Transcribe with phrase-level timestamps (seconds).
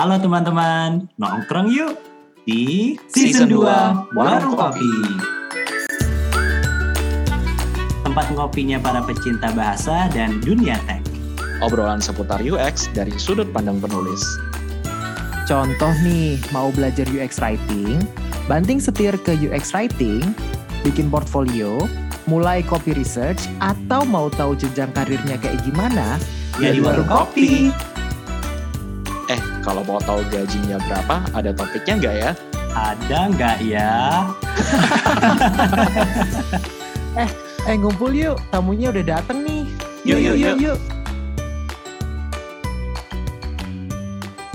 [0.00, 1.92] Halo teman-teman, nongkrong yuk
[2.48, 4.88] di Season, Season 2 2 Warung Kopi.
[8.08, 11.04] Tempat ngopinya para pecinta bahasa dan dunia tech.
[11.60, 14.24] Obrolan seputar UX dari sudut pandang penulis.
[15.44, 18.00] Contoh nih, mau belajar UX Writing,
[18.48, 20.32] banting setir ke UX Writing,
[20.80, 21.76] bikin portfolio,
[22.24, 26.16] mulai copy research, atau mau tahu jenjang karirnya kayak gimana,
[26.56, 27.72] Ya di Warung Kopi.
[27.72, 27.89] Eh,
[29.60, 32.32] kalau mau tahu gajinya berapa, ada topiknya nggak ya?
[32.72, 33.92] Ada nggak ya?
[37.68, 39.68] Eh ngumpul yuk, tamunya udah dateng nih.
[40.08, 40.78] Yuk, yuk, yuk.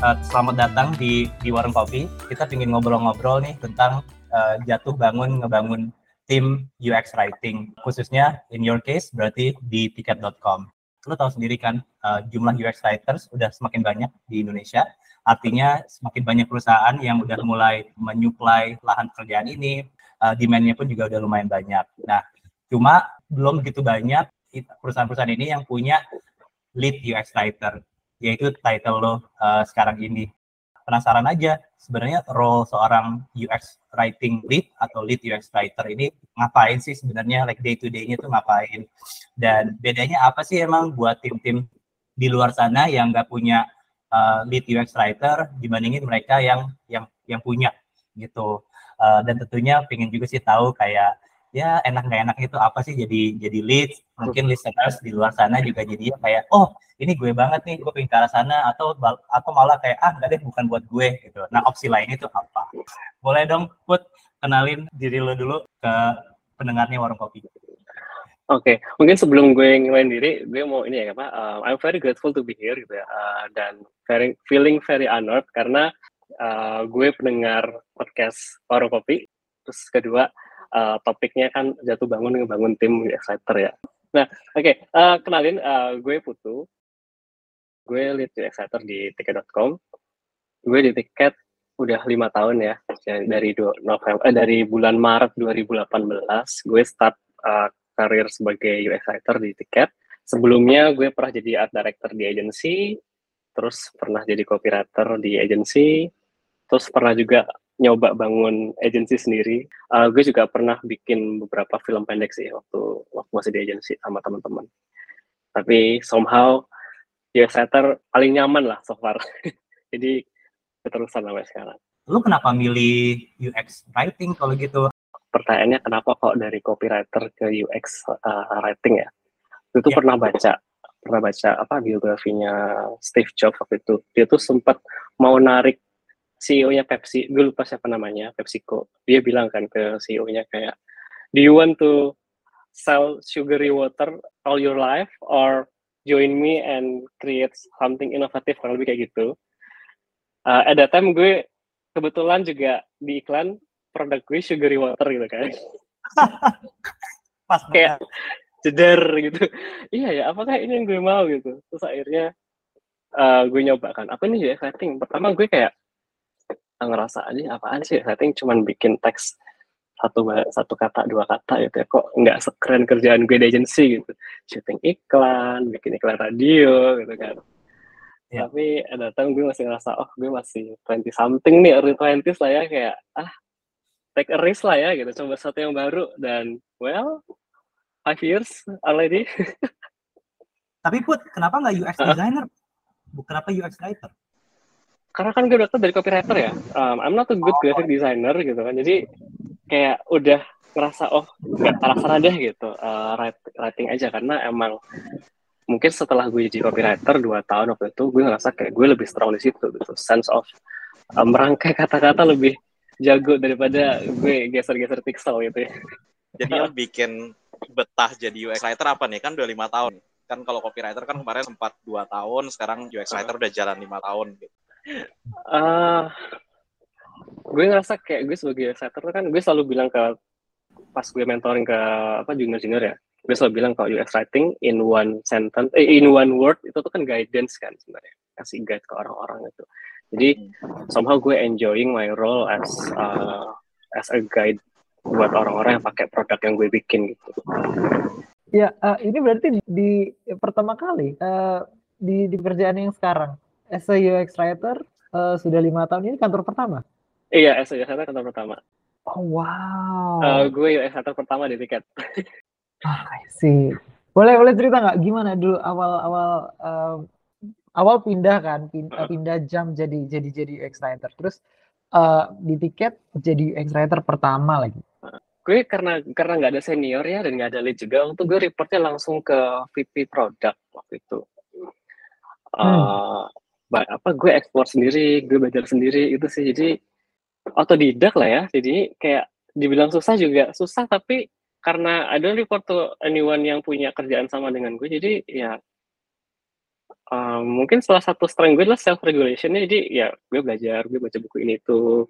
[0.02, 2.09] Uh, selamat datang di di warung kopi.
[2.26, 4.02] Kita ingin ngobrol-ngobrol nih tentang
[4.34, 5.94] uh, jatuh bangun ngebangun
[6.26, 10.74] tim UX writing, khususnya in your case berarti di tiket.com.
[11.05, 14.86] Lo tahu sendiri kan uh, jumlah UX writers udah semakin banyak di Indonesia.
[15.26, 19.86] Artinya semakin banyak perusahaan yang udah mulai menyuplai lahan pekerjaan ini,
[20.22, 21.86] uh, demand-nya pun juga udah lumayan banyak.
[22.06, 22.22] Nah,
[22.70, 24.25] cuma belum begitu banyak
[24.81, 26.02] perusahaan-perusahaan ini yang punya
[26.78, 27.81] lead UX writer
[28.23, 30.31] yaitu title lo uh, sekarang ini.
[30.86, 36.94] Penasaran aja sebenarnya role seorang UX writing lead atau lead UX writer ini ngapain sih
[36.94, 37.50] sebenarnya?
[37.50, 38.86] Like day to day-nya tuh ngapain?
[39.33, 41.66] Dan bedanya apa sih emang buat tim-tim
[42.13, 43.66] di luar sana yang nggak punya
[44.13, 47.73] uh, lead UX writer dibandingin mereka yang yang yang punya
[48.13, 48.61] gitu.
[48.95, 51.19] Uh, dan tentunya pengen juga sih tahu kayak
[51.56, 55.64] ya enak nggak enak itu apa sih jadi jadi lead mungkin listeners di luar sana
[55.64, 58.92] juga jadi kayak oh ini gue banget nih gue pengen ke arah sana atau
[59.31, 62.67] atau malah kayak ah nggak deh bukan buat gue gitu nah opsi lain itu apa
[63.23, 64.03] boleh dong put
[64.44, 65.94] kenalin diri lo dulu ke
[66.59, 67.47] pendengarnya warung kopi
[68.45, 68.78] Oke, okay.
[69.02, 71.34] mungkin sebelum gue ngelain diri, gue mau ini ya apa?
[71.34, 75.50] Uh, I'm very grateful to be here gitu ya, uh, dan very feeling very honored
[75.58, 75.90] karena
[76.38, 77.66] uh, gue pendengar
[77.97, 78.38] podcast
[78.69, 79.25] Warung Kopi.
[79.66, 80.30] Terus kedua,
[80.75, 83.72] uh, topiknya kan jatuh bangun ngebangun tim excited ya.
[84.12, 84.75] Nah, oke, okay.
[84.91, 86.68] uh, kenalin uh, gue Putu.
[87.86, 89.78] Gue lead excited di tiket.com.
[90.66, 91.38] Gue di tiket
[91.75, 92.75] udah lima tahun ya,
[93.28, 93.52] dari
[93.84, 99.90] November, eh, dari bulan Maret 2018 gue start uh, karir sebagai UX writer di tiket.
[100.25, 102.97] Sebelumnya gue pernah jadi art director di agency,
[103.53, 106.09] terus pernah jadi copywriter di agency,
[106.66, 107.46] terus pernah juga
[107.81, 109.68] nyoba bangun agency sendiri.
[109.91, 112.80] Uh, gue juga pernah bikin beberapa film pendek sih waktu
[113.12, 114.66] waktu masih di agency sama teman-teman.
[115.56, 116.64] Tapi somehow
[117.35, 119.19] UX writer paling nyaman lah so far.
[119.91, 120.24] jadi
[120.88, 121.80] keterusan sampai sekarang.
[122.06, 124.88] Lu kenapa milih UX writing kalau gitu?
[125.35, 129.09] pertanyaannya kenapa kok dari copywriter ke UX uh, writing ya?
[129.75, 129.97] Itu yeah.
[130.00, 130.52] pernah baca,
[131.03, 132.53] pernah baca apa biografinya
[133.03, 134.00] Steve Jobs waktu itu.
[134.16, 134.80] Dia tuh sempat
[135.19, 135.84] mau narik
[136.45, 138.94] CEO-nya Pepsi, gue lupa siapa namanya, PepsiCo.
[139.01, 140.78] Dia bilang kan ke CEO-nya kayak,
[141.33, 142.13] do you want to
[142.69, 145.66] sell sugary water all your life or
[146.05, 149.34] join me and create something inovatif kurang lebih kayak gitu.
[150.45, 151.41] Uh, at that time gue
[151.97, 153.57] kebetulan juga di iklan
[153.89, 155.50] produk gue sugary water gitu kan.
[157.50, 157.97] Pas kayak
[158.61, 159.50] jeder gitu.
[159.89, 161.57] Iya ya, apakah ini yang gue mau gitu.
[161.72, 162.25] Terus akhirnya
[163.17, 164.05] uh, gue nyoba kan.
[164.11, 165.01] Apa nih ya setting?
[165.01, 165.73] Pertama gue kayak
[166.84, 168.03] ngerasa aja apaan sih?
[168.03, 169.40] Setting cuman bikin teks
[169.96, 174.00] satu satu kata dua kata gitu ya kok nggak sekeren kerjaan gue di agency?
[174.00, 174.12] Gitu.
[174.52, 177.35] Syuting iklan bikin iklan radio gitu kan.
[178.34, 178.50] Ya.
[178.50, 182.64] tapi datang gue masih ngerasa oh gue masih 20 something nih early 20s lah ya
[182.68, 183.31] kayak ah
[184.18, 185.24] take a risk lah ya gitu.
[185.24, 187.24] Coba sesuatu yang baru dan well
[188.03, 188.50] five years
[188.84, 189.24] already.
[190.85, 192.46] Tapi put kenapa nggak UX designer?
[193.16, 194.12] Uh, kenapa UX writer
[195.16, 198.59] karena kan gue dokter dari copywriter ya um, I'm not a good graphic designer gitu
[198.59, 199.08] kan jadi
[199.72, 200.42] kayak udah
[200.76, 203.16] ngerasa oh nggak sana deh gitu uh,
[203.56, 204.76] writing aja karena emang
[205.66, 209.32] mungkin setelah gue jadi copywriter dua tahun waktu itu gue ngerasa kayak gue lebih strong
[209.34, 210.44] di situ gitu sense of
[211.16, 212.59] um, merangkai kata-kata lebih
[213.00, 215.72] jago daripada gue geser-geser pixel gitu ya.
[216.35, 217.11] Jadi yang bikin
[217.72, 219.20] betah jadi UX writer apa nih?
[219.23, 220.00] Kan udah lima tahun.
[220.26, 224.35] Kan kalau copywriter kan kemarin sempat dua tahun, sekarang UX writer udah jalan lima tahun
[224.40, 224.54] gitu.
[225.49, 226.14] Uh,
[227.46, 229.97] gue ngerasa kayak gue sebagai writer kan gue selalu bilang ke
[230.91, 231.79] pas gue mentoring ke
[232.23, 232.96] apa junior-junior ya,
[233.26, 236.91] gue selalu bilang kalau UX writing in one sentence, eh, in one word itu tuh
[236.91, 239.66] kan guidance kan sebenarnya, kasih guide ke orang-orang itu.
[240.16, 240.29] Jadi
[240.91, 243.52] somehow gue enjoying my role as uh,
[243.96, 244.59] as a guide
[245.03, 247.29] buat orang-orang yang pakai produk yang gue bikin gitu.
[248.55, 251.67] Ya, uh, ini berarti di pertama kali uh,
[251.99, 253.35] di di pekerjaan yang sekarang
[253.67, 254.78] as a UX writer
[255.12, 256.84] eh, sudah lima tahun ini kantor pertama?
[257.27, 258.56] Iya, S UX Writer kantor pertama.
[259.06, 260.22] Oh wow.
[260.22, 261.84] Eh, gue UX Writer pertama di tiket.
[262.82, 263.74] Ah, I see.
[264.12, 266.98] Boleh boleh cerita nggak gimana dulu awal awal em,
[267.75, 271.44] awal pindah kan pindah, pindah jam jadi jadi jadi UX writer terus
[271.91, 274.79] eh, di tiket jadi UX writer pertama lagi.
[275.46, 278.82] gue karena karena nggak ada senior ya dan nggak ada lead juga untuk gue reportnya
[278.82, 279.38] langsung ke
[279.75, 281.20] VP product waktu itu
[282.56, 283.29] Eh, ba-
[283.72, 286.46] apa gue explore sendiri gue belajar sendiri itu sih.
[286.50, 286.77] Jadi
[287.53, 288.41] otodidak lah ya.
[288.50, 291.32] Jadi kayak dibilang susah juga susah tapi
[291.63, 295.56] karena I don't report to anyone yang punya kerjaan sama dengan gue jadi ya
[297.10, 301.18] eh, mungkin salah satu strength gue adalah self regulationnya jadi ya gue belajar gue baca
[301.24, 302.06] buku ini tuh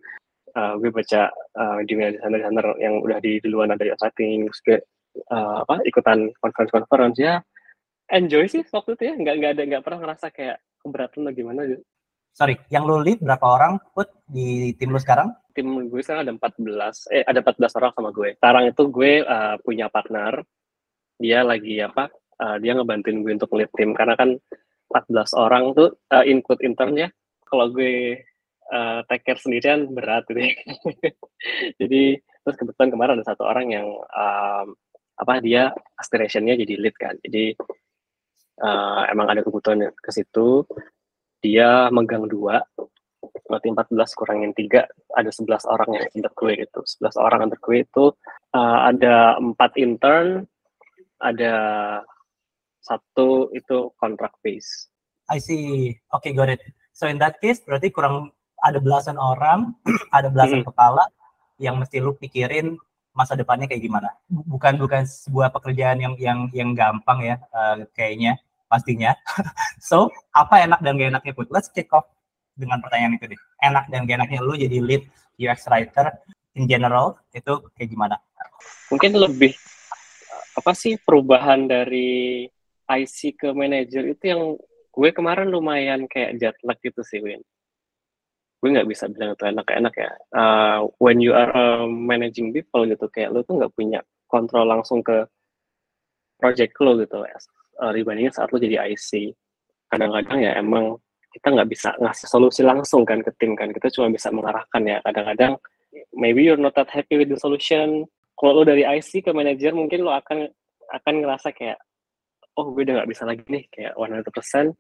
[0.58, 4.78] eh, gue baca uh, di desainer-desainer yang udah di duluan ada yang terus gue
[5.32, 7.18] uh, apa ikutan conference-conference.
[7.20, 7.42] Ya
[8.12, 9.14] enjoy sih waktu itu ya.
[9.16, 11.66] Nggak nggak ada nggak pernah ngerasa kayak keberatan atau gimana.
[12.36, 15.34] Sorry, yang lu lead berapa orang put di tim lu sekarang?
[15.56, 19.56] tim gue sekarang ada 14 eh ada 14 orang sama gue sekarang itu gue uh,
[19.64, 20.44] punya partner
[21.16, 22.12] dia lagi apa
[22.44, 24.36] uh, dia ngebantuin gue untuk lead tim karena kan
[24.92, 27.10] 14 orang tuh uh, input intern ya
[27.48, 28.20] kalau gue
[28.76, 30.54] uh, take care sendirian berat gitu ya.
[31.80, 34.76] jadi terus kebetulan kemarin ada satu orang yang um,
[35.16, 37.56] apa dia aspirationnya jadi lead kan jadi
[38.62, 40.64] uh, emang ada kebutuhan ke situ
[41.42, 42.64] dia megang dua
[43.46, 47.78] berarti 14 kurangin tiga ada 11 orang yang under gue itu 11 orang under gue
[47.82, 48.06] itu
[48.54, 50.46] uh, ada empat intern
[51.22, 51.54] ada
[52.82, 54.90] satu itu contract base
[55.26, 55.98] I see.
[56.14, 56.62] Oke, got it.
[56.94, 58.30] So in that case, berarti kurang
[58.62, 59.74] ada belasan orang,
[60.18, 60.70] ada belasan Mhm.
[60.70, 61.06] kepala
[61.58, 62.78] yang mesti lu pikirin
[63.16, 64.14] masa depannya kayak gimana.
[64.30, 69.14] Bukan bukan sebuah pekerjaan yang yang yang gampang ya, eh, kayaknya pastinya.
[69.90, 71.48] so apa enak dan gak enaknya put?
[71.54, 72.10] Let's kick off
[72.56, 73.42] dengan pertanyaan itu deh.
[73.62, 75.04] Enak dan gak enaknya lu jadi lead
[75.36, 76.12] UX writer
[76.56, 78.16] in general itu kayak gimana?
[78.90, 79.54] mungkin lebih
[80.56, 82.46] apa sih perubahan dari
[82.86, 84.42] IC ke manager itu yang
[84.94, 87.42] gue kemarin lumayan kayak jet lag gitu sih Win
[88.64, 93.08] gue nggak bisa bilang itu enak-enak ya Uh, when you are uh, managing people gitu
[93.12, 95.28] kayak lo tuh nggak punya kontrol langsung ke
[96.40, 97.24] project lo gitu
[97.82, 99.36] uh, dibandingin saat lo jadi IC
[99.92, 101.00] kadang-kadang ya emang
[101.36, 103.68] kita nggak bisa ngasih solusi langsung kan ke tim kan.
[103.76, 105.04] Kita cuma bisa mengarahkan ya.
[105.04, 105.60] Kadang-kadang
[106.16, 108.08] maybe you're not that happy with the solution.
[108.40, 110.48] Kalau lo dari IC ke manager mungkin lo akan
[110.96, 111.76] akan ngerasa kayak
[112.56, 114.72] oh gue udah nggak bisa lagi nih kayak 100%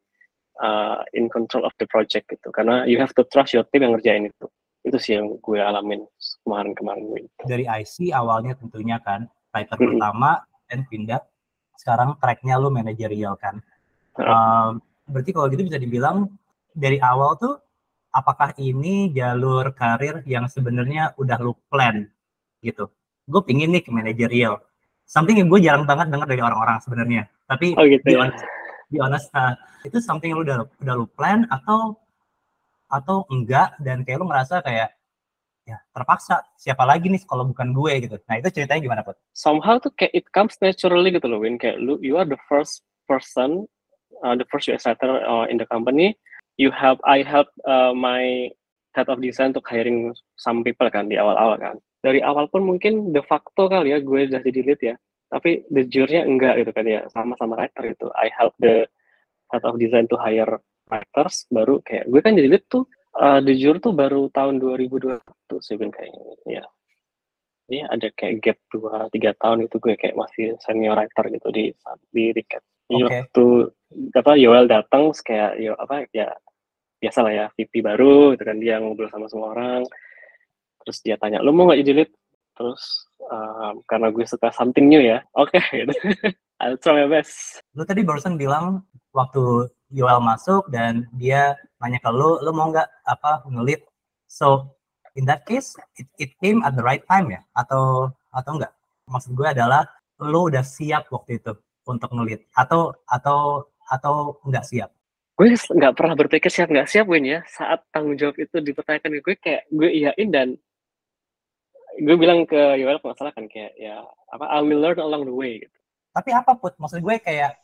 [0.63, 2.47] uh, in control of the project gitu.
[2.55, 4.47] Karena you have to trust your team yang ngerjain itu.
[4.87, 6.07] Itu sih yang gue alamin
[6.47, 9.99] kemarin-kemarin gue Dari IC awalnya tentunya kan, writer Mhm.
[9.99, 10.31] pertama
[10.71, 11.19] dan pindah
[11.79, 13.59] sekarang tracknya lu manajerial kan.
[14.15, 14.79] Um,
[15.11, 16.31] berarti kalau gitu bisa dibilang
[16.71, 17.55] dari awal tuh
[18.15, 22.07] apakah ini jalur karir yang sebenarnya udah lu plan
[22.63, 22.87] gitu.
[23.27, 24.63] Gue pingin nih ke manajerial.
[25.05, 27.27] Something yang gue jarang banget dengar dari orang-orang sebenarnya.
[27.45, 28.41] Tapi oh gitu ya honest,
[28.89, 29.53] be honest, uh,
[29.85, 31.99] itu something yang lu udah udah lu plan atau
[32.89, 34.95] atau enggak dan kayak lu ngerasa kayak
[35.65, 36.45] ya terpaksa.
[36.55, 38.15] Siapa lagi nih kalau bukan gue gitu.
[38.29, 39.17] Nah itu ceritanya gimana Put?
[39.33, 41.57] somehow tuh kayak it comes naturally gitu loh Win.
[41.57, 43.65] Kayak lu you are the first person
[44.21, 46.13] uh, the first UX writer uh, in the company.
[46.55, 48.53] You help I help uh, my
[48.95, 51.75] head of design untuk hiring some people kan di awal-awal kan.
[51.99, 54.95] Dari awal pun mungkin de facto kali ya gue udah jadi lead ya.
[55.27, 58.07] Tapi the jure-nya enggak gitu kan ya sama-sama writer gitu.
[58.15, 58.87] I help the
[59.51, 62.85] head of design to hire writers baru kayak gue kan jadi lead tuh
[63.19, 65.19] uh, jure tuh baru tahun 2021
[65.61, 66.35] sih kayaknya.
[66.45, 66.63] Ya
[67.69, 71.73] ini ada kayak gap dua tiga tahun itu gue kayak masih senior writer gitu di
[72.13, 72.61] di Riket.
[72.85, 73.01] Oke.
[73.01, 73.45] waktu
[74.13, 76.29] apa Yoel datang kayak yo apa ya
[77.01, 79.81] biasa lah ya VP baru gitu kan dia ngobrol sama semua orang.
[80.85, 82.11] Terus dia tanya lu mau nggak jadi lead?
[82.55, 85.93] Terus um, karena gue suka something new ya oke gitu.
[86.61, 87.65] I'll try my best.
[87.73, 92.89] Lu tadi barusan bilang waktu Yoel masuk dan dia nanya ke lu, lu mau nggak
[93.05, 93.85] apa ngelit?
[94.25, 94.73] So
[95.13, 97.45] in that case, it, it came at the right time ya?
[97.53, 98.73] Atau atau enggak?
[99.05, 99.85] Maksud gue adalah
[100.17, 101.53] lu udah siap waktu itu
[101.85, 104.89] untuk ngelit atau atau atau enggak siap?
[105.35, 109.21] gue nggak pernah berpikir siap nggak siap Win ya saat tanggung jawab itu dipertanyakan ke
[109.21, 110.55] gue kayak gue iyain dan
[111.99, 113.99] gue bilang ke Yoel kalau nggak salah kan kayak ya
[114.31, 115.77] apa I will learn along the way gitu.
[116.15, 116.79] Tapi apa put?
[116.79, 117.59] Maksud gue kayak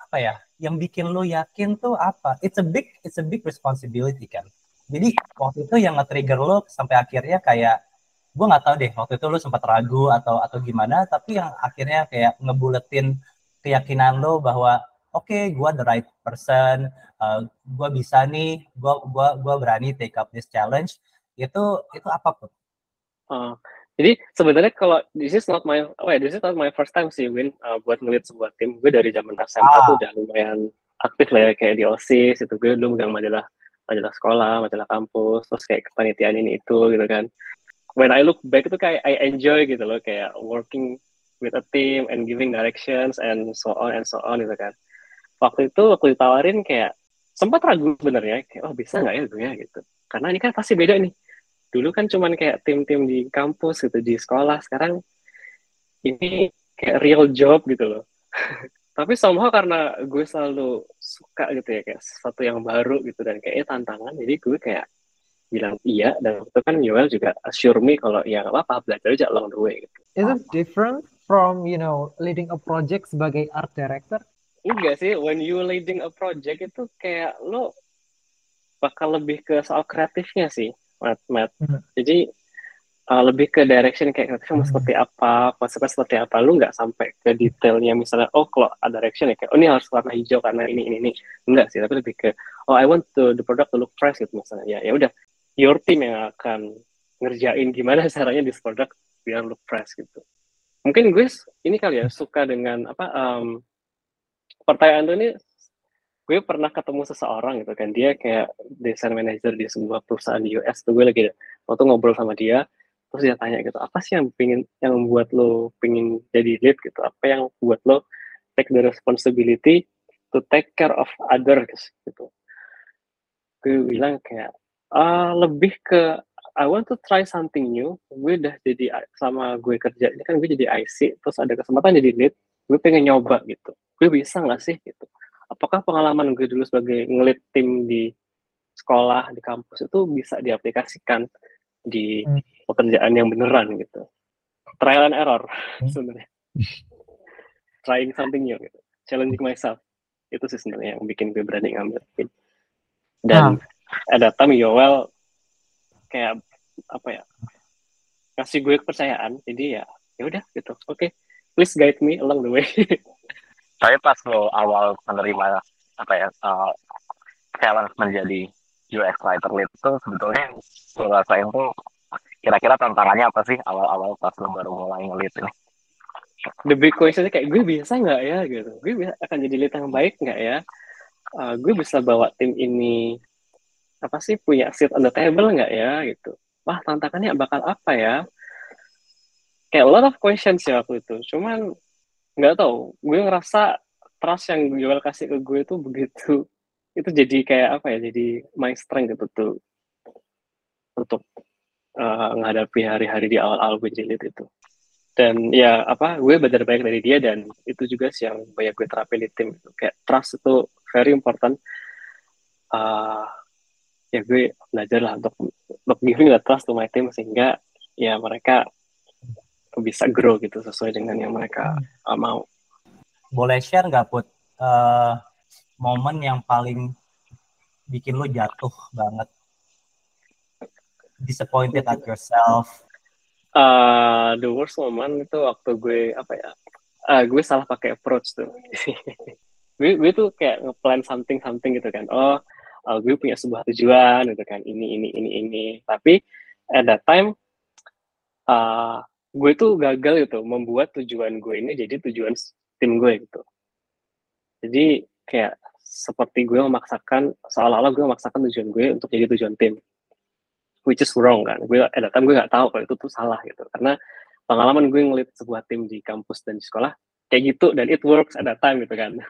[0.00, 0.34] apa ya?
[0.56, 2.40] Yang bikin lu yakin tuh apa?
[2.40, 4.48] It's a big it's a big responsibility kan.
[4.86, 7.82] Jadi waktu itu yang nge-trigger lu sampai akhirnya kayak
[8.36, 12.04] gue nggak tahu deh waktu itu lu sempat ragu atau atau gimana tapi yang akhirnya
[12.04, 13.16] kayak ngebuletin
[13.64, 14.84] keyakinan lo bahwa
[15.16, 20.28] oke gue the right person uh, gue bisa nih gue gua gua berani take up
[20.36, 21.00] this challenge
[21.40, 21.64] itu
[21.96, 22.52] itu apa pun
[23.32, 23.56] uh,
[23.96, 27.08] jadi sebenarnya kalau this is not my oh yeah, this is not my first time
[27.08, 28.76] sih Win uh, buat ngeliat sebuah tim.
[28.76, 29.84] Gue dari zaman SMA ah.
[29.88, 30.68] tuh udah lumayan
[31.00, 32.54] aktif lah ya kayak di OSIS itu.
[32.60, 33.48] Gue dulu megang majalah
[33.88, 37.32] majalah sekolah majalah kampus terus kayak kepanitiaan ini itu gitu kan.
[37.96, 41.00] When I look back itu kayak I enjoy gitu loh kayak working
[41.40, 44.76] with a team and giving directions and so on and so on gitu kan.
[45.40, 46.92] Waktu itu waktu ditawarin kayak
[47.32, 49.52] sempat ragu sebenarnya kayak oh bisa nggak ya gue ya?
[49.56, 49.80] Gitu.
[50.04, 51.16] Karena ini kan pasti beda nih
[51.76, 54.64] dulu kan cuman kayak tim-tim di kampus gitu di sekolah.
[54.64, 55.04] Sekarang
[56.00, 58.02] ini kayak real job gitu loh.
[58.96, 63.64] Tapi somehow karena gue selalu suka gitu ya kayak sesuatu yang baru gitu dan kayaknya
[63.68, 64.16] tantangan.
[64.16, 64.86] Jadi gue kayak
[65.52, 66.16] bilang iya.
[66.16, 69.60] Dan itu kan Yoel juga assure me kalau ya nggak apa-apa belajar aja along the
[69.60, 69.98] way gitu.
[70.16, 74.24] Is it different from you know leading a project sebagai art director?
[74.66, 77.70] Enggak sih, when you leading a project itu kayak lo
[78.82, 81.50] bakal lebih ke soal kreatifnya sih, Matt.
[81.60, 81.80] Hmm.
[81.94, 82.28] Jadi
[83.10, 86.36] uh, lebih ke direction kayak kreatifnya mau seperti apa, konsepnya seperti apa.
[86.42, 89.86] Lu nggak sampai ke detailnya misalnya, oh kalau ada direction ya kayak, oh ini harus
[89.90, 91.10] warna hijau karena ini ini ini.
[91.46, 92.28] Enggak sih, tapi lebih ke,
[92.66, 94.66] oh I want to, the product to look fresh gitu misalnya.
[94.66, 95.10] Ya ya udah,
[95.56, 96.76] your team yang akan
[97.22, 98.90] ngerjain gimana caranya di produk
[99.26, 100.20] biar look fresh gitu.
[100.86, 101.26] Mungkin gue
[101.66, 103.58] ini kali ya suka dengan apa um,
[104.62, 105.28] pertanyaan tuh ini
[106.26, 108.50] gue pernah ketemu seseorang gitu kan dia kayak
[108.82, 111.22] desain manager di sebuah perusahaan di US tuh gue lagi
[111.70, 112.66] waktu ngobrol sama dia
[113.10, 117.00] terus dia tanya gitu apa sih yang pingin yang membuat lo pingin jadi lead gitu?
[117.00, 118.04] Apa yang buat lo
[118.58, 119.86] take the responsibility
[120.34, 121.94] to take care of others?
[122.02, 122.26] gitu.
[123.62, 124.50] Gue bilang kayak
[124.90, 126.18] uh, lebih ke
[126.56, 127.94] I want to try something new.
[128.10, 132.10] Gue udah jadi sama gue kerja ini kan gue jadi IC terus ada kesempatan jadi
[132.10, 132.34] lead
[132.66, 133.70] gue pengen nyoba gitu.
[133.96, 135.06] Gue bisa nggak sih gitu
[135.46, 138.10] apakah pengalaman gue dulu sebagai ngelit tim di
[138.76, 141.24] sekolah di kampus itu bisa diaplikasikan
[141.80, 142.66] di hmm.
[142.68, 144.04] pekerjaan yang beneran gitu
[144.76, 145.46] trial and error
[145.80, 145.88] hmm.
[145.88, 146.28] sebenarnya
[147.86, 149.78] trying something new gitu challenging myself
[150.28, 152.02] itu sih sebenarnya yang bikin gue berani ngambil
[153.22, 154.10] dan nah.
[154.10, 155.06] ada time Yoel
[156.10, 156.42] kayak
[156.90, 157.22] apa ya
[158.36, 159.84] kasih gue kepercayaan jadi ya
[160.20, 161.08] ya udah gitu oke okay.
[161.56, 162.66] please guide me along the way
[163.76, 165.60] tapi pas lo awal menerima
[165.96, 166.72] apa ya uh,
[167.60, 168.40] challenge menjadi
[168.92, 170.44] UX writer lead itu sebetulnya
[171.00, 171.72] lo rasain tuh
[172.40, 175.52] kira-kira tantangannya apa sih awal-awal pas lo baru mulai ngelit ini?
[176.62, 179.90] The big question kayak gue bisa nggak ya gitu, gue bisa akan jadi lead yang
[179.90, 180.56] baik nggak ya?
[181.34, 183.18] Uh, gue bisa bawa tim ini
[183.98, 186.38] apa sih punya seat on the table nggak ya gitu?
[186.62, 188.14] Wah tantangannya bakal apa ya?
[189.74, 191.18] Kayak a lot of questions ya waktu itu.
[191.34, 191.74] Cuman
[192.36, 192.94] nggak tahu.
[193.00, 193.80] Gue ngerasa
[194.20, 196.34] trust yang jual kasih ke gue itu begitu.
[196.96, 199.52] Itu jadi kayak apa ya jadi my strength gitu tuh.
[200.96, 201.24] Untuk
[201.96, 204.44] uh, menghadapi hari-hari di awal-awal gue jadi itu.
[205.16, 208.86] Dan ya apa gue belajar banyak dari dia dan itu juga sih yang banyak gue
[208.86, 211.56] terapin di tim kayak trust itu very important.
[212.68, 213.24] Uh,
[214.12, 215.34] ya gue belajar lah untuk
[215.66, 217.56] untuk giving the trust to my team sehingga
[217.96, 218.68] ya mereka
[219.84, 221.76] bisa grow gitu sesuai dengan yang mereka
[222.08, 222.48] uh, mau.
[223.28, 224.24] Boleh share nggak put
[224.60, 225.20] uh,
[225.76, 226.96] momen yang paling
[227.86, 229.28] bikin lo jatuh banget,
[231.22, 232.86] disappointed at yourself?
[233.56, 236.50] Uh, the worst moment itu waktu gue apa ya?
[237.06, 238.50] Uh, gue salah pakai approach tuh.
[239.80, 242.04] gue gue tuh kayak ngeplan something something gitu kan.
[242.12, 242.36] Oh,
[242.84, 244.60] uh, gue punya sebuah tujuan gitu kan.
[244.60, 245.64] Ini ini ini ini.
[245.86, 246.20] Tapi
[246.68, 247.32] at that time
[248.50, 249.00] uh,
[249.36, 252.32] gue tuh gagal gitu membuat tujuan gue ini jadi tujuan
[252.80, 253.40] tim gue gitu.
[254.64, 259.76] Jadi kayak seperti gue memaksakan seolah-olah gue memaksakan tujuan gue untuk jadi tujuan tim.
[260.88, 261.60] Which is wrong kan?
[261.68, 263.60] Gue that time gue nggak tahu kalau itu tuh salah gitu.
[263.76, 263.92] Karena
[264.48, 266.96] pengalaman gue ngeliat sebuah tim di kampus dan di sekolah
[267.28, 269.20] kayak gitu dan it works that time gitu kan.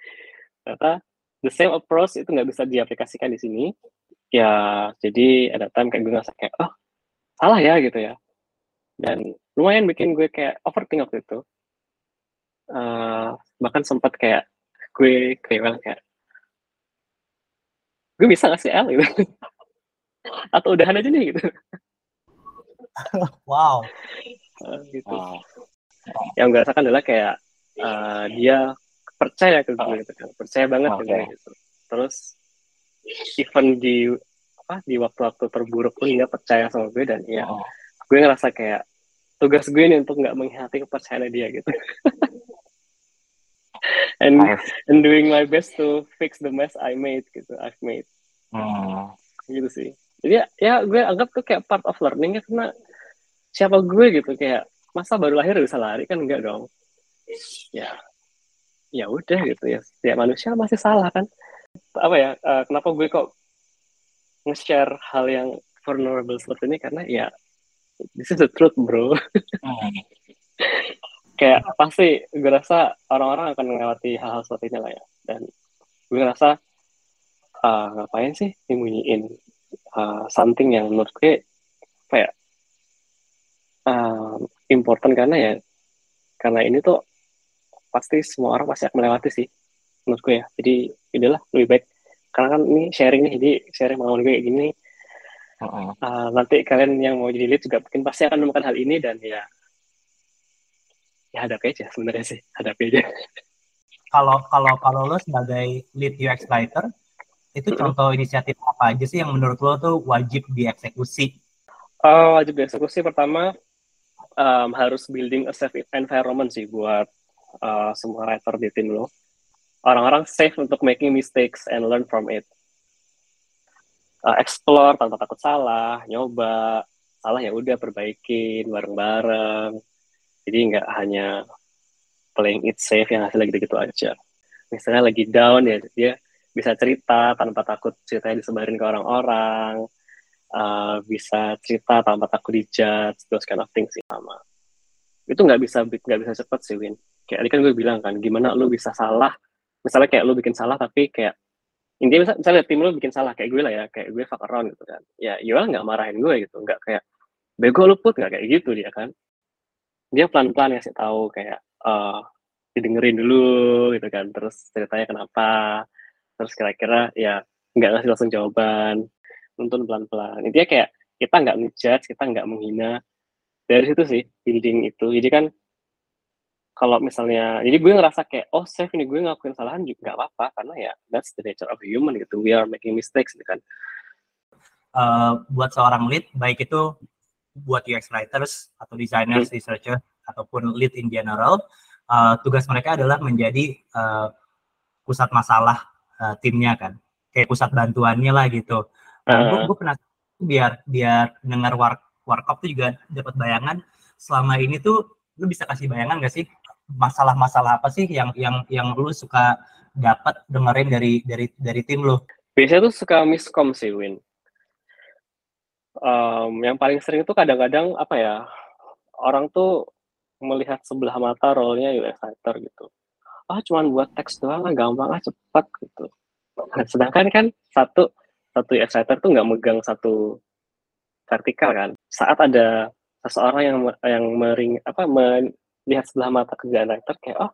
[0.66, 1.00] Ternyata
[1.40, 3.64] the same approach itu nggak bisa diaplikasikan di sini.
[4.28, 6.70] Ya jadi that time kayak gue ngerasa kayak oh
[7.40, 8.18] salah ya gitu ya
[8.96, 11.38] dan lumayan bikin gue kayak overthink waktu itu.
[12.66, 14.48] Uh, bahkan sempat kayak
[14.96, 16.00] gue kayak kayak
[18.16, 19.04] gue bisa ngasih L gitu.
[20.56, 21.44] Atau udahan aja nih gitu.
[23.44, 23.84] Wow.
[24.64, 25.12] Uh, gitu.
[25.12, 25.44] Wow.
[26.40, 27.36] yang gue rasakan adalah kayak
[27.76, 28.72] uh, dia
[29.20, 30.28] percaya ke gue gitu kan.
[30.32, 31.04] Percaya banget okay.
[31.04, 31.50] ke gue gitu.
[31.92, 32.16] Terus
[33.36, 34.08] even di
[34.66, 37.62] apa di waktu-waktu terburuk pun dia percaya sama gue dan ya oh
[38.06, 38.82] gue ngerasa kayak
[39.36, 41.70] tugas gue ini untuk nggak mengkhianati kepercayaan dia gitu.
[44.16, 44.40] And
[44.88, 48.08] and doing my best to fix the mess I made gitu I've made.
[48.50, 49.12] Hmm.
[49.46, 49.90] gitu sih.
[50.24, 52.72] Jadi ya, ya gue anggap tuh kayak part of learning ya karena
[53.52, 56.66] siapa gue gitu kayak masa baru lahir bisa lari kan enggak dong?
[57.70, 57.94] Ya
[58.90, 59.80] ya udah gitu ya.
[59.84, 61.28] Setiap manusia masih salah kan?
[61.94, 63.36] Apa ya eh, kenapa gue kok
[64.48, 65.48] nge-share hal yang
[65.84, 66.78] vulnerable seperti ini?
[66.80, 67.26] Karena ya
[68.14, 69.16] this is the truth bro.
[69.64, 69.92] Hmm.
[71.36, 75.04] kayak pasti gue rasa orang-orang akan melewati hal-hal seperti ini lah ya.
[75.28, 75.40] Dan
[76.08, 76.56] gue rasa
[77.60, 79.28] ah, ngapain sih nyembunyiin
[79.92, 81.44] ah, something yang menurut gue
[82.08, 82.32] kayak
[83.84, 84.40] ah,
[84.72, 85.52] important karena ya
[86.40, 87.04] karena ini tuh
[87.92, 89.46] pasti semua orang pasti akan melewati sih
[90.08, 90.44] menurut gue ya.
[90.56, 90.74] Jadi
[91.20, 91.84] udahlah lebih baik.
[92.32, 94.68] Karena kan ini sharing nih jadi sharing pengalaman gue kayak gini
[95.56, 95.96] Hmm.
[96.04, 99.16] ah, nanti kalian yang mau jadi lead juga mungkin pasti akan menemukan hal ini dan
[99.24, 99.40] ya
[101.32, 103.02] ya hadapi aja sebenarnya sih hadapi aja
[104.06, 106.94] Kalau kalau kalau lo sebagai lead UX writer,
[107.52, 111.42] itu contoh inisiatif apa aja sih yang menurut lo tuh wajib dieksekusi?
[112.06, 113.50] Oh, wajib dieksekusi pertama
[114.38, 117.10] um, harus building a safe environment sih buat
[117.60, 119.10] uh, semua writer di tim lo.
[119.82, 122.46] Orang-orang safe untuk making mistakes and learn from it.
[124.26, 126.82] Uh, explore tanpa takut salah, nyoba,
[127.22, 129.78] salah ya udah perbaikin bareng-bareng.
[130.42, 131.46] Jadi nggak hanya
[132.34, 134.18] playing it safe yang hasilnya gitu-gitu aja.
[134.74, 136.12] Misalnya lagi down ya dia
[136.50, 139.86] bisa cerita tanpa takut ceritanya disebarin ke orang-orang
[140.52, 144.38] uh, bisa cerita tanpa takut dijudge, those kind of things sih sama.
[145.26, 146.94] Itu nggak bisa nggak bisa cepet sih Win.
[147.26, 149.34] Kayak tadi kan gue bilang kan, gimana lu bisa salah,
[149.82, 151.34] misalnya kayak lu bikin salah tapi kayak
[152.02, 154.72] intinya misalnya, misalnya tim lu bikin salah kayak gue lah ya, kayak gue fuck around
[154.72, 155.00] gitu kan.
[155.16, 157.02] Ya Yoel nggak marahin gue gitu, nggak kayak
[157.56, 159.08] bego lu put nggak kayak gitu dia kan.
[160.12, 162.20] Dia pelan-pelan ngasih tahu kayak eh
[162.76, 165.48] didengerin dulu gitu kan, terus ceritanya kenapa,
[166.36, 167.40] terus kira-kira ya
[167.72, 169.08] nggak ngasih langsung jawaban,
[169.56, 170.44] nuntun pelan-pelan.
[170.44, 173.00] Intinya kayak kita nggak ngejudge, kita nggak menghina.
[173.66, 175.06] Dari situ sih building itu.
[175.10, 175.44] Jadi kan
[176.76, 180.46] kalau misalnya, jadi gue ngerasa kayak oh safe ini gue ngakuin kesalahan juga nggak apa-apa
[180.60, 182.36] karena ya that's the nature of human gitu.
[182.44, 183.64] We are making mistakes gitu kan.
[184.92, 186.92] Eh, buat seorang lead, baik itu
[187.56, 191.64] buat UX writers atau designers, researcher ataupun lead in general,
[192.12, 194.28] eh, tugas mereka adalah menjadi eh,
[195.08, 195.80] pusat masalah
[196.20, 196.92] eh, timnya kan,
[197.32, 198.84] kayak pusat bantuannya lah gitu.
[199.24, 199.96] Nah, gue, Uh, gue pernah
[200.36, 201.96] biar biar dengar war
[202.28, 203.80] warkop tuh juga dapat bayangan
[204.20, 206.44] selama ini tuh lu bisa kasih bayangan gak sih
[206.90, 209.58] masalah-masalah apa sih yang yang yang lu suka
[209.96, 212.18] dapat dengerin dari dari dari tim lu?
[212.56, 214.16] biasanya tuh suka miskom sih Win.
[216.00, 218.34] Um, yang paling sering itu kadang-kadang apa ya
[219.20, 219.88] orang tuh
[220.40, 222.84] melihat sebelah mata role-nya UX writer gitu.
[223.48, 226.04] Ah cuman buat teks doang ah gampang ah cepat gitu.
[226.56, 228.12] Nah, sedangkan kan satu
[228.52, 230.40] satu UX writer tuh nggak megang satu
[231.28, 231.90] vertikal kan.
[232.12, 232.92] Saat ada
[233.24, 235.08] seseorang yang yang mering apa
[235.86, 237.52] melihat sebelah mata kerjaan writer kayak oh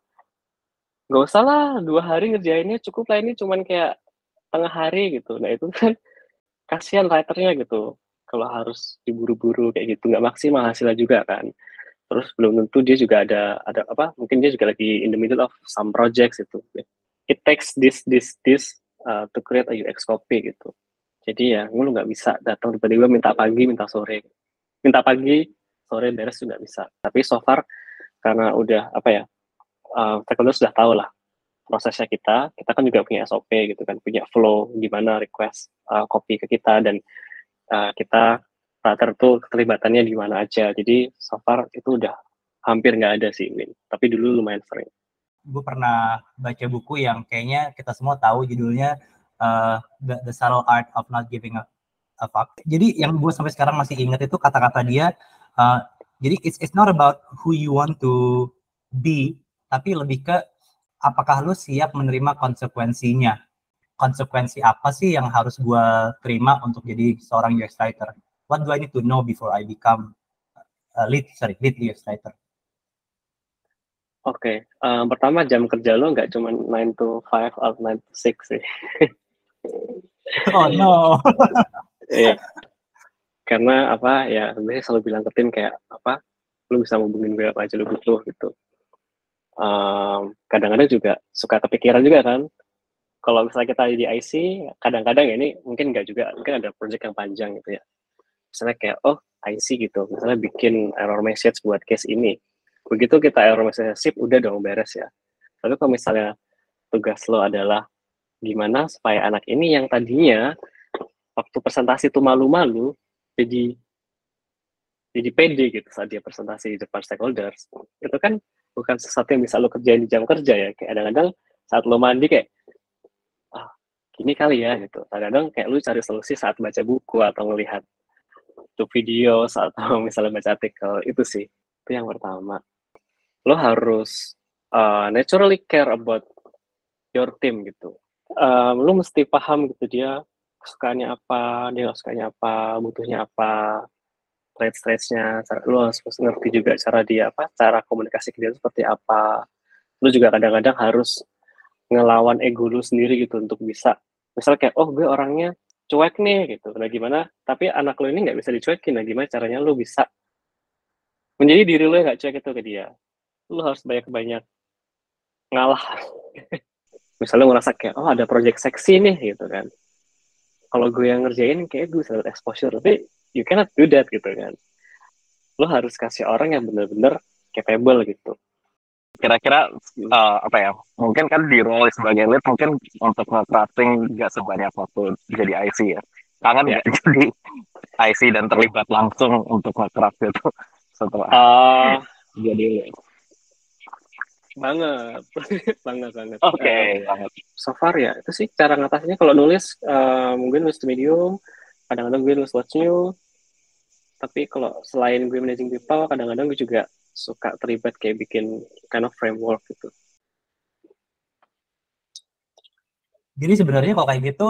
[1.12, 4.00] nggak usah lah dua hari ngerjainnya cukup lah ini cuman kayak
[4.48, 5.36] tengah hari gitu.
[5.36, 5.92] Nah itu kan
[6.70, 11.52] kasihan writernya gitu kalau harus diburu-buru kayak gitu nggak maksimal hasilnya juga kan.
[12.08, 15.40] Terus belum tentu dia juga ada ada apa mungkin dia juga lagi in the middle
[15.44, 16.60] of some projects itu.
[17.28, 20.72] It takes this this this uh, to create a UX copy gitu.
[21.28, 24.24] Jadi ya lu nggak bisa datang tiba-tiba minta pagi minta sore.
[24.80, 25.44] Minta pagi
[25.88, 26.88] sore beres juga bisa.
[26.88, 27.64] Tapi so far
[28.22, 29.22] karena udah apa ya
[29.98, 31.10] uh, stakeholder sudah tahu lah
[31.66, 36.36] prosesnya kita, kita kan juga punya SOP gitu kan, punya flow gimana request uh, copy
[36.36, 37.00] ke kita dan
[37.72, 38.42] uh, kita
[38.82, 40.74] writer tuh keterlibatannya di mana aja.
[40.74, 42.12] Jadi so far itu udah
[42.66, 43.70] hampir nggak ada sih Win.
[43.86, 44.90] Tapi dulu lumayan sering.
[45.42, 48.94] gue pernah baca buku yang kayaknya kita semua tahu judulnya
[49.42, 51.66] uh, The, The Subtle Art of Not Giving a,
[52.22, 52.62] a Fuck.
[52.62, 55.10] Jadi yang gue sampai sekarang masih ingat itu kata-kata dia.
[56.22, 58.46] Jadi it's it's not about who you want to
[58.94, 59.34] be,
[59.66, 60.38] tapi lebih ke
[61.02, 63.42] apakah lu siap menerima konsekuensinya.
[63.98, 65.84] Konsekuensi apa sih yang harus gue
[66.22, 68.14] terima untuk jadi seorang UX writer?
[68.46, 70.14] What do I need to know before I become
[70.94, 72.30] a lead, sorry, lead UX writer?
[74.22, 78.50] Oke, uh, pertama jam kerja lo nggak cuma 9 to 5 atau 9 to 6
[78.54, 78.62] sih.
[80.54, 81.18] Oh no.
[82.12, 82.36] Iya.
[83.52, 86.24] Karena apa ya sebenarnya selalu bilang ke tim kayak apa
[86.72, 88.48] lu bisa hubungin gue apa aja lu butuh gitu.
[89.60, 92.48] Um, kadang-kadang juga suka kepikiran juga kan.
[93.20, 94.32] Kalau misalnya kita di IC,
[94.80, 97.82] kadang-kadang ya ini mungkin nggak juga, mungkin ada project yang panjang gitu ya.
[98.48, 102.40] Misalnya kayak oh IC gitu, misalnya bikin error message buat case ini.
[102.88, 105.06] Begitu kita error message sip, udah dong beres ya.
[105.60, 106.34] Tapi kalau misalnya
[106.88, 107.84] tugas lo adalah
[108.40, 110.56] gimana supaya anak ini yang tadinya
[111.36, 112.96] waktu presentasi itu malu-malu
[113.42, 113.74] jadi
[115.12, 117.68] jadi pede gitu saat dia presentasi di depan stakeholders.
[118.00, 118.40] Itu kan
[118.72, 120.68] bukan sesuatu yang bisa lo kerjain di jam kerja ya.
[120.72, 121.28] Kayak kadang-kadang
[121.68, 122.48] saat lo mandi kayak
[123.52, 123.68] ah
[124.16, 125.04] gini kali ya gitu.
[125.12, 127.84] Kadang-kadang kayak lo cari solusi saat baca buku atau ngelihat
[128.72, 131.04] tuh video atau misalnya baca artikel.
[131.04, 132.56] Itu sih itu yang pertama.
[133.44, 134.32] Lo harus
[134.72, 136.24] uh, naturally care about
[137.12, 138.00] your team gitu.
[138.32, 140.24] Um, lo mesti paham gitu dia
[140.62, 143.84] sukanya apa dia sukanya apa butuhnya apa
[144.54, 149.48] traits-traitsnya lu harus ngerti juga cara dia apa cara komunikasi ke dia seperti apa.
[150.02, 151.24] Lu juga kadang-kadang harus
[151.88, 153.96] ngelawan ego lu sendiri gitu untuk bisa
[154.32, 155.56] misal kayak oh gue orangnya
[155.88, 156.72] cuek nih gitu.
[156.76, 157.28] Nah gimana?
[157.44, 158.96] Tapi anak lu ini nggak bisa dicuekin.
[158.96, 160.04] Nah gimana caranya lu bisa
[161.40, 162.86] menjadi diri lu yang nggak cuek itu ke dia?
[163.48, 164.42] Lu harus banyak-banyak
[165.52, 165.84] ngalah.
[167.20, 169.70] Misalnya ngerasa kayak oh ada project seksi nih gitu kan
[170.72, 172.72] kalau gue yang ngerjain kayak gue bisa exposure.
[172.72, 173.04] Tapi
[173.36, 174.56] you cannot do that gitu kan.
[175.60, 177.20] Lo harus kasih orang yang benar-benar
[177.52, 178.32] capable gitu.
[179.20, 179.68] Kira-kira
[180.08, 185.12] uh, apa ya mungkin kan di role sebagai lead mungkin untuk nge-crafting gak sebanyak waktu
[185.28, 186.02] jadi IC ya.
[186.40, 186.80] Kangen ya.
[187.04, 187.28] jadi
[188.08, 190.46] IC dan terlibat langsung untuk nge-craft itu
[190.96, 191.94] setelah uh,
[192.40, 193.11] jadi lead
[194.56, 195.22] banget.
[195.86, 196.38] Banget banget.
[196.44, 199.16] Oke okay, uh, so far ya itu sih cara ngatasinya.
[199.16, 201.40] Kalau nulis uh, mungkin nulis medium
[201.88, 203.12] kadang-kadang gue nulis what's new.
[204.20, 209.12] Tapi kalau selain gue managing people kadang-kadang gue juga suka terlibat kayak bikin kind of
[209.18, 209.92] framework gitu.
[213.36, 214.48] Jadi sebenarnya kalau kayak gitu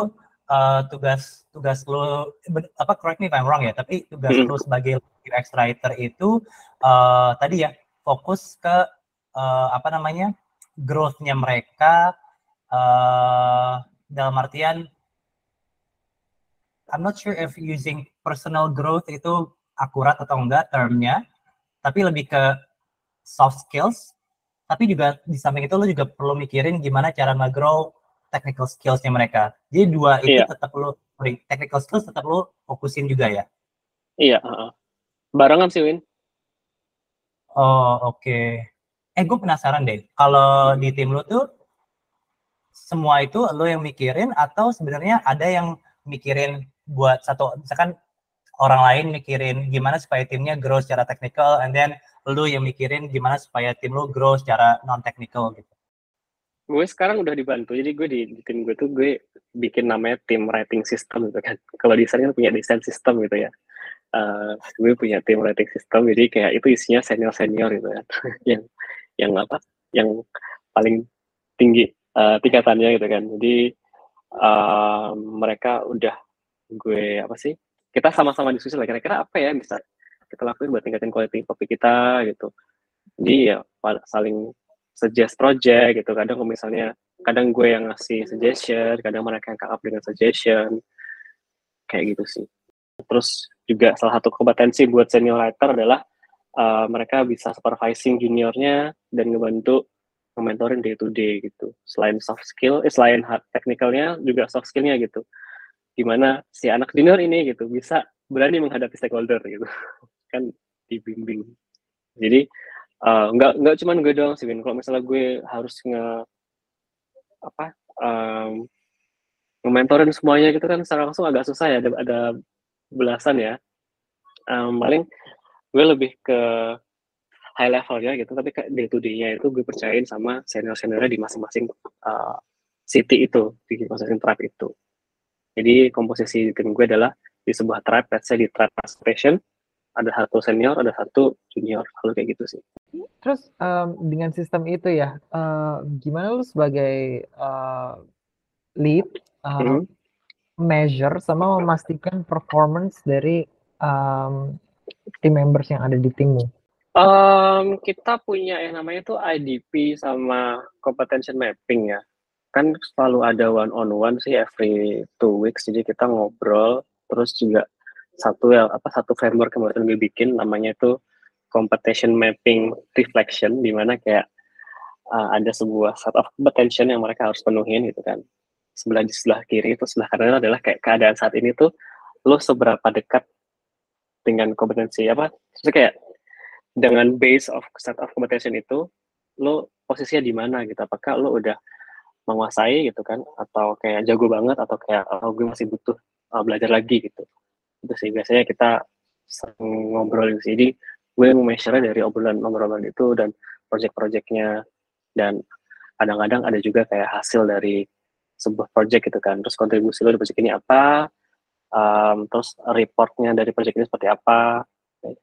[0.53, 2.35] uh, tugas tugas lo
[2.77, 4.49] apa correct me if I'm wrong ya tapi tugas hmm.
[4.49, 6.43] lo sebagai UX writer itu
[6.83, 7.71] uh, tadi ya
[8.03, 8.85] fokus ke
[9.37, 10.33] uh, apa namanya
[10.77, 12.17] growth-nya mereka
[12.73, 14.89] uh, dalam artian
[16.93, 19.49] I'm not sure if using personal growth itu
[19.81, 21.25] akurat atau enggak termnya,
[21.81, 22.43] tapi lebih ke
[23.25, 24.13] soft skills.
[24.69, 27.97] Tapi juga di samping itu lo juga perlu mikirin gimana cara nge-grow
[28.29, 29.57] technical skillsnya mereka.
[29.73, 30.49] Jadi dua itu iya.
[30.49, 31.01] tetap lo,
[31.49, 33.45] technical skills tetap lo fokusin juga ya?
[34.21, 34.69] Iya, uh,
[35.33, 36.05] barengan sih Win.
[37.57, 38.21] Oh oke.
[38.21, 38.72] Okay.
[39.13, 41.45] Eh gue penasaran deh, kalau di tim lo tuh
[42.73, 45.77] semua itu lo yang mikirin atau sebenarnya ada yang
[46.09, 47.95] mikirin buat satu misalkan
[48.59, 51.97] orang lain mikirin gimana supaya timnya grow secara technical and then
[52.29, 55.73] lu yang mikirin gimana supaya tim lu grow secara non technical gitu?
[56.71, 59.19] Gue sekarang udah dibantu jadi gue di, di tim gue tuh gue
[59.53, 61.59] bikin namanya tim writing system gitu kan.
[61.81, 63.51] Kalau desain kan punya desain system gitu ya.
[64.13, 67.89] Uh, gue punya tim writing system jadi kayak itu isinya senior senior gitu
[68.51, 68.61] yang
[69.23, 69.63] yang apa
[69.95, 70.09] yang
[70.75, 71.07] paling
[71.55, 71.87] tinggi
[72.19, 73.23] uh, tingkatannya gitu kan.
[73.39, 73.55] Jadi
[74.37, 76.17] uh, mereka udah
[76.73, 77.53] gue apa sih
[77.93, 79.77] kita sama-sama diskusi lah kira-kira apa ya bisa
[80.33, 82.49] kita lakuin buat tingkatin quality kopi kita gitu.
[83.21, 83.61] Jadi ya
[84.09, 84.49] saling
[84.97, 86.11] suggest project gitu.
[86.17, 90.81] Kadang kalau misalnya kadang gue yang ngasih suggestion kadang mereka yang up dengan suggestion
[91.87, 92.47] kayak gitu sih.
[93.05, 96.01] Terus juga salah satu kompetensi buat senior writer adalah
[96.57, 99.89] uh, mereka bisa supervising juniornya dan ngebantu
[100.41, 101.77] mentorin day to day gitu.
[101.85, 105.25] Selain soft skill eh, selain hard technicalnya juga soft skillnya gitu.
[105.93, 108.01] Gimana si anak junior ini gitu bisa
[108.33, 109.69] berani menghadapi stakeholder gitu.
[110.33, 110.49] Kan
[110.89, 111.45] dibimbing.
[112.17, 112.49] Jadi
[113.05, 116.07] uh, nggak nggak cuman gue doang sih kalau misalnya gue harus nge
[117.43, 117.67] apa
[118.01, 118.65] um,
[119.67, 122.19] mentorin semuanya gitu kan secara langsung agak susah ya ada, ada
[122.91, 123.55] belasan ya.
[124.51, 125.07] Um, paling
[125.73, 126.41] gue lebih ke
[127.59, 131.21] high level ya gitu tapi day to day-nya itu gue percayain sama senior seniornya di
[131.21, 131.69] masing-masing
[132.09, 132.37] uh,
[132.85, 134.69] city itu di masing-masing tribe itu
[135.53, 139.37] jadi komposisi tim gue adalah di sebuah tribe, let's say di tribe transportation,
[139.93, 142.63] ada satu senior, ada satu junior, kalau kayak gitu sih.
[143.21, 148.01] Terus um, dengan sistem itu ya, uh, gimana lu sebagai uh,
[148.81, 149.05] lead
[149.45, 149.85] uh, hmm.
[150.57, 153.45] measure sama memastikan performance dari
[153.83, 154.57] um,
[155.21, 156.45] tim members yang ada di timmu?
[156.93, 162.01] Um, kita punya yang namanya tuh IDP sama competency mapping ya.
[162.53, 165.65] Kan selalu ada one on one sih every two weeks.
[165.65, 167.65] Jadi kita ngobrol terus juga
[168.21, 171.01] satu ya apa satu framework yang baru bikin namanya itu
[171.49, 174.29] competition mapping reflection di mana kayak
[175.09, 178.21] uh, ada sebuah set of competition yang mereka harus penuhin gitu kan.
[178.77, 181.73] Sebelah di sebelah kiri itu sebelah kanan adalah kayak keadaan saat ini tuh
[182.29, 183.25] lo seberapa dekat
[184.23, 185.95] dengan kompetensi apa terus kayak
[186.73, 188.89] dengan base of set of competition itu
[189.41, 190.81] lo posisinya di mana gitu?
[190.81, 191.57] Apakah lo udah
[192.29, 193.21] menguasai gitu kan?
[193.37, 194.57] Atau kayak jago banget?
[194.57, 195.97] Atau kayak oh, gue masih butuh
[196.33, 197.23] uh, belajar lagi gitu.
[197.85, 198.81] Itu sih biasanya kita
[199.61, 200.57] ngobrolin sih.
[200.57, 200.69] Jadi
[201.13, 203.33] gue measure dari obrolan-obrolan itu dan
[203.69, 204.65] project-projectnya.
[205.13, 205.45] Dan
[206.01, 207.85] kadang-kadang ada juga kayak hasil dari
[208.41, 209.45] sebuah project gitu kan.
[209.45, 211.05] Terus kontribusi lo di project ini apa
[211.73, 214.63] um, terus reportnya dari project ini seperti apa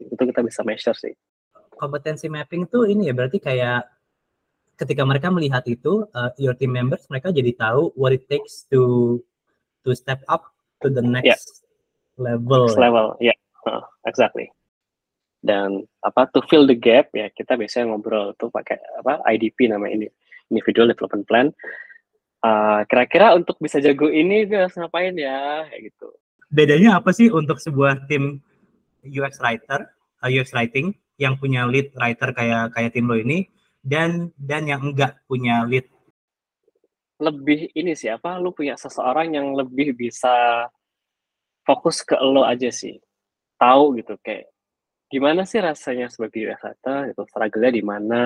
[0.02, 1.16] itu kita bisa measure sih
[1.80, 3.88] kompetensi mapping tuh ini ya berarti kayak
[4.76, 9.16] ketika mereka melihat itu uh, your team members mereka jadi tahu what it takes to
[9.84, 10.48] to step up
[10.84, 11.40] to the next yeah.
[12.20, 12.68] level.
[12.68, 13.38] Next level, ya, yeah.
[13.68, 14.52] uh, exactly.
[15.40, 19.88] Dan apa to fill the gap ya kita biasanya ngobrol tuh pakai apa IDP nama
[19.88, 20.08] ini
[20.52, 21.48] individual development plan.
[22.40, 26.08] Uh, kira-kira untuk bisa jago ini dia harus ngapain ya kayak gitu.
[26.50, 28.42] Bedanya apa sih untuk sebuah tim
[29.06, 29.86] UX writer,
[30.26, 33.46] uh, UX writing yang punya lead writer kayak kayak tim lo ini
[33.86, 35.86] dan dan yang enggak punya lead?
[37.22, 40.66] Lebih ini sih apa lu punya seseorang yang lebih bisa
[41.62, 42.98] fokus ke lo aja sih.
[43.62, 44.50] Tahu gitu kayak
[45.12, 48.24] gimana sih rasanya sebagai UX writer itu struggle-nya di mana?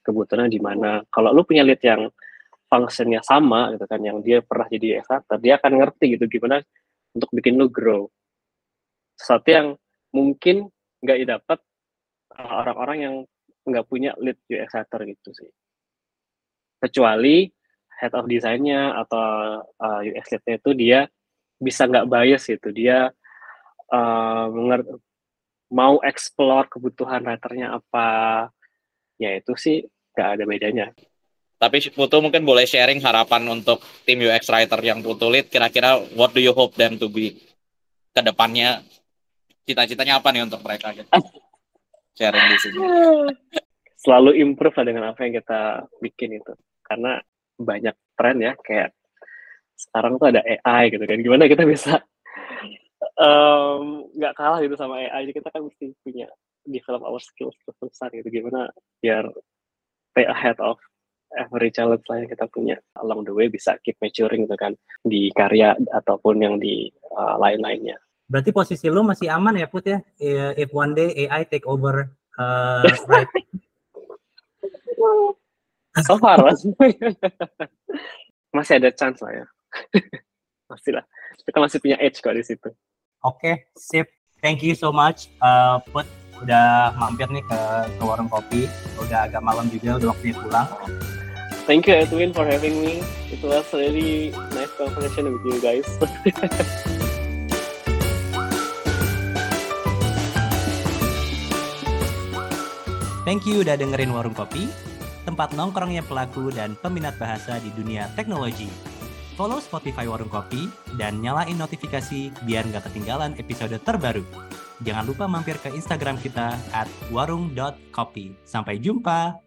[0.00, 1.04] Kebutuhannya di mana?
[1.12, 2.08] Kalau lu punya lead yang
[2.66, 6.62] fungsinya sama gitu kan yang dia pernah jadi UX writer dia akan ngerti gitu gimana
[7.16, 8.12] untuk bikin lu grow
[9.16, 9.68] sesuatu yang
[10.12, 10.68] mungkin
[11.00, 11.58] nggak didapat
[12.36, 13.14] uh, orang-orang yang
[13.66, 15.50] nggak punya lead UX writer gitu sih.
[16.78, 17.48] Kecuali
[17.96, 19.24] head of desainnya atau
[19.64, 21.08] uh, UX lead itu dia
[21.56, 23.08] bisa nggak bias gitu, dia
[23.88, 24.46] uh,
[25.72, 28.08] mau explore kebutuhan writernya apa,
[29.16, 29.80] ya itu sih
[30.12, 30.86] nggak ada bedanya.
[31.56, 36.36] Tapi Putu mungkin boleh sharing harapan untuk tim UX writer yang Putu lead, kira-kira what
[36.36, 37.32] do you hope them to be
[38.12, 38.84] ke depannya?
[39.64, 40.92] Cita-citanya apa nih untuk mereka?
[42.12, 42.78] Sharing di sini.
[44.04, 46.52] Selalu improve lah dengan apa yang kita bikin itu.
[46.84, 47.18] Karena
[47.56, 48.92] banyak tren ya, kayak
[49.80, 51.18] sekarang tuh ada AI gitu kan.
[51.24, 52.04] Gimana kita bisa
[54.12, 55.32] nggak um, kalah gitu sama AI.
[55.32, 56.28] Kita kan mesti punya
[56.68, 58.28] develop our skills besar gitu.
[58.28, 58.68] Gimana
[59.00, 59.24] biar
[60.12, 60.76] stay ahead of
[61.34, 65.34] every challenge lah yang kita punya along the way bisa keep maturing gitu kan di
[65.34, 67.96] karya ataupun yang di uh, lain-lainnya.
[68.26, 70.02] Berarti posisi lu masih aman ya Put ya?
[70.58, 73.46] If one day AI take over uh, writing.
[76.06, 76.66] so far mas.
[78.56, 79.46] masih ada chance lah ya.
[80.72, 81.04] masih lah.
[81.46, 82.68] Kita masih punya edge kok di situ.
[83.24, 84.10] Oke, okay, sip.
[84.44, 86.25] Thank you so much, uh, Put.
[86.44, 87.60] Udah mampir nih ke,
[87.96, 88.68] ke warung kopi.
[89.00, 90.68] Udah agak malam juga, udah waktunya pulang.
[91.66, 93.02] Thank you Edwin for having me.
[93.26, 95.86] It was really nice conversation with you guys.
[103.26, 104.70] Thank you udah dengerin Warung Kopi,
[105.26, 108.70] tempat nongkrongnya pelaku dan peminat bahasa di dunia teknologi.
[109.34, 114.22] Follow Spotify Warung Kopi dan nyalain notifikasi biar nggak ketinggalan episode terbaru.
[114.84, 118.36] Jangan lupa mampir ke Instagram kita at warung.kopi.
[118.44, 119.45] Sampai jumpa!